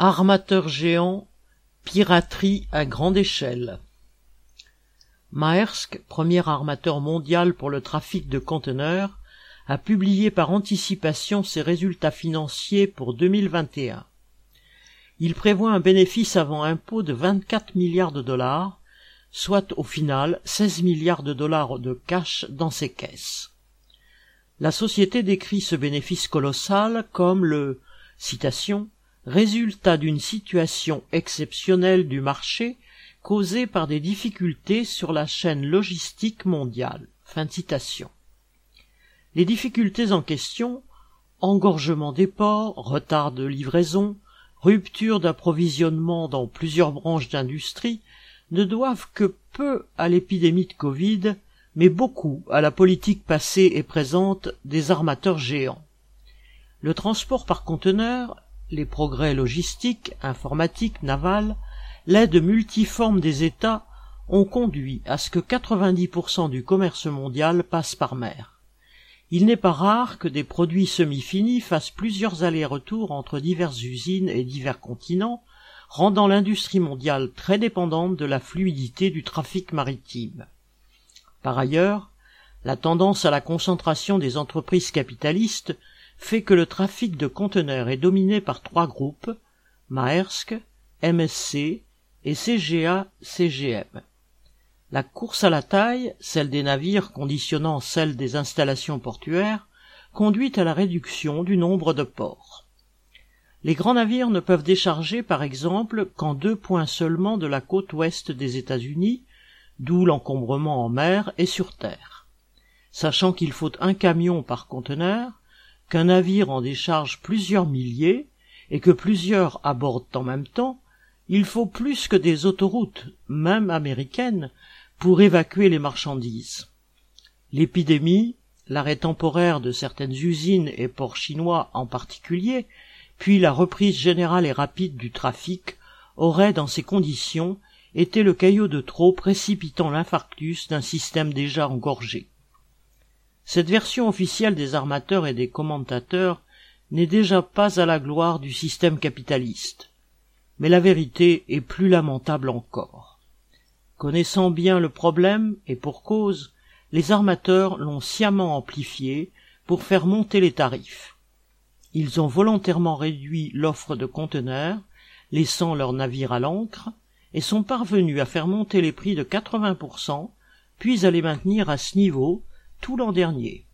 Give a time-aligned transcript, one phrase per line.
[0.00, 1.26] Armateur géant,
[1.82, 3.80] piraterie à grande échelle.
[5.32, 9.18] Maersk, premier armateur mondial pour le trafic de conteneurs,
[9.66, 14.04] a publié par anticipation ses résultats financiers pour 2021.
[15.18, 18.80] Il prévoit un bénéfice avant impôt de 24 milliards de dollars,
[19.32, 23.50] soit au final 16 milliards de dollars de cash dans ses caisses.
[24.60, 27.80] La société décrit ce bénéfice colossal comme le
[28.16, 28.88] citation
[29.28, 32.76] résultat d'une situation exceptionnelle du marché
[33.22, 37.06] causée par des difficultés sur la chaîne logistique mondiale.
[39.34, 40.82] Les difficultés en question,
[41.40, 44.16] engorgement des ports, retard de livraison,
[44.62, 48.00] rupture d'approvisionnement dans plusieurs branches d'industrie,
[48.50, 51.34] ne doivent que peu à l'épidémie de Covid,
[51.76, 55.84] mais beaucoup à la politique passée et présente des armateurs géants.
[56.80, 61.56] Le transport par conteneur les progrès logistiques, informatiques, navals,
[62.06, 63.86] l'aide multiforme des États
[64.28, 68.58] ont conduit à ce que 90% du commerce mondial passe par mer.
[69.30, 74.44] Il n'est pas rare que des produits semi-finis fassent plusieurs allers-retours entre diverses usines et
[74.44, 75.42] divers continents,
[75.88, 80.46] rendant l'industrie mondiale très dépendante de la fluidité du trafic maritime.
[81.42, 82.10] Par ailleurs,
[82.64, 85.76] la tendance à la concentration des entreprises capitalistes
[86.18, 89.30] fait que le trafic de conteneurs est dominé par trois groupes,
[89.88, 90.54] Maersk,
[91.02, 91.82] MSC
[92.24, 94.02] et CGA-CGM.
[94.90, 99.68] La course à la taille, celle des navires conditionnant celle des installations portuaires,
[100.12, 102.66] conduit à la réduction du nombre de ports.
[103.64, 107.92] Les grands navires ne peuvent décharger par exemple qu'en deux points seulement de la côte
[107.92, 109.22] ouest des États-Unis,
[109.78, 112.26] d'où l'encombrement en mer et sur terre.
[112.90, 115.32] Sachant qu'il faut un camion par conteneur,
[115.88, 118.28] qu'un navire en décharge plusieurs milliers
[118.70, 120.80] et que plusieurs abordent en même temps,
[121.28, 124.50] il faut plus que des autoroutes, même américaines,
[124.98, 126.68] pour évacuer les marchandises.
[127.52, 132.66] L'épidémie, l'arrêt temporaire de certaines usines et ports chinois en particulier,
[133.18, 135.76] puis la reprise générale et rapide du trafic
[136.16, 137.58] auraient, dans ces conditions,
[137.94, 142.28] été le caillot de trop précipitant l'infarctus d'un système déjà engorgé.
[143.50, 146.42] Cette version officielle des armateurs et des commentateurs
[146.90, 149.88] n'est déjà pas à la gloire du système capitaliste.
[150.58, 153.18] Mais la vérité est plus lamentable encore.
[153.96, 156.52] Connaissant bien le problème, et pour cause,
[156.92, 159.32] les armateurs l'ont sciemment amplifié
[159.64, 161.16] pour faire monter les tarifs.
[161.94, 164.78] Ils ont volontairement réduit l'offre de conteneurs,
[165.32, 166.90] laissant leurs navires à l'ancre,
[167.32, 170.28] et sont parvenus à faire monter les prix de 80%,
[170.78, 172.44] puis à les maintenir à ce niveau
[172.96, 173.66] l'an dernier.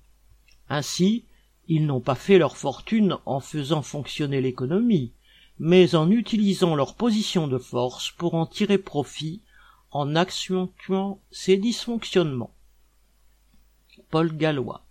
[0.69, 1.25] Ainsi,
[1.69, 5.13] ils n'ont pas fait leur fortune en faisant fonctionner l'économie,
[5.59, 9.43] mais en utilisant leur position de force pour en tirer profit
[9.91, 12.55] en accentuant ces dysfonctionnements.
[14.11, 14.84] Paul Gallois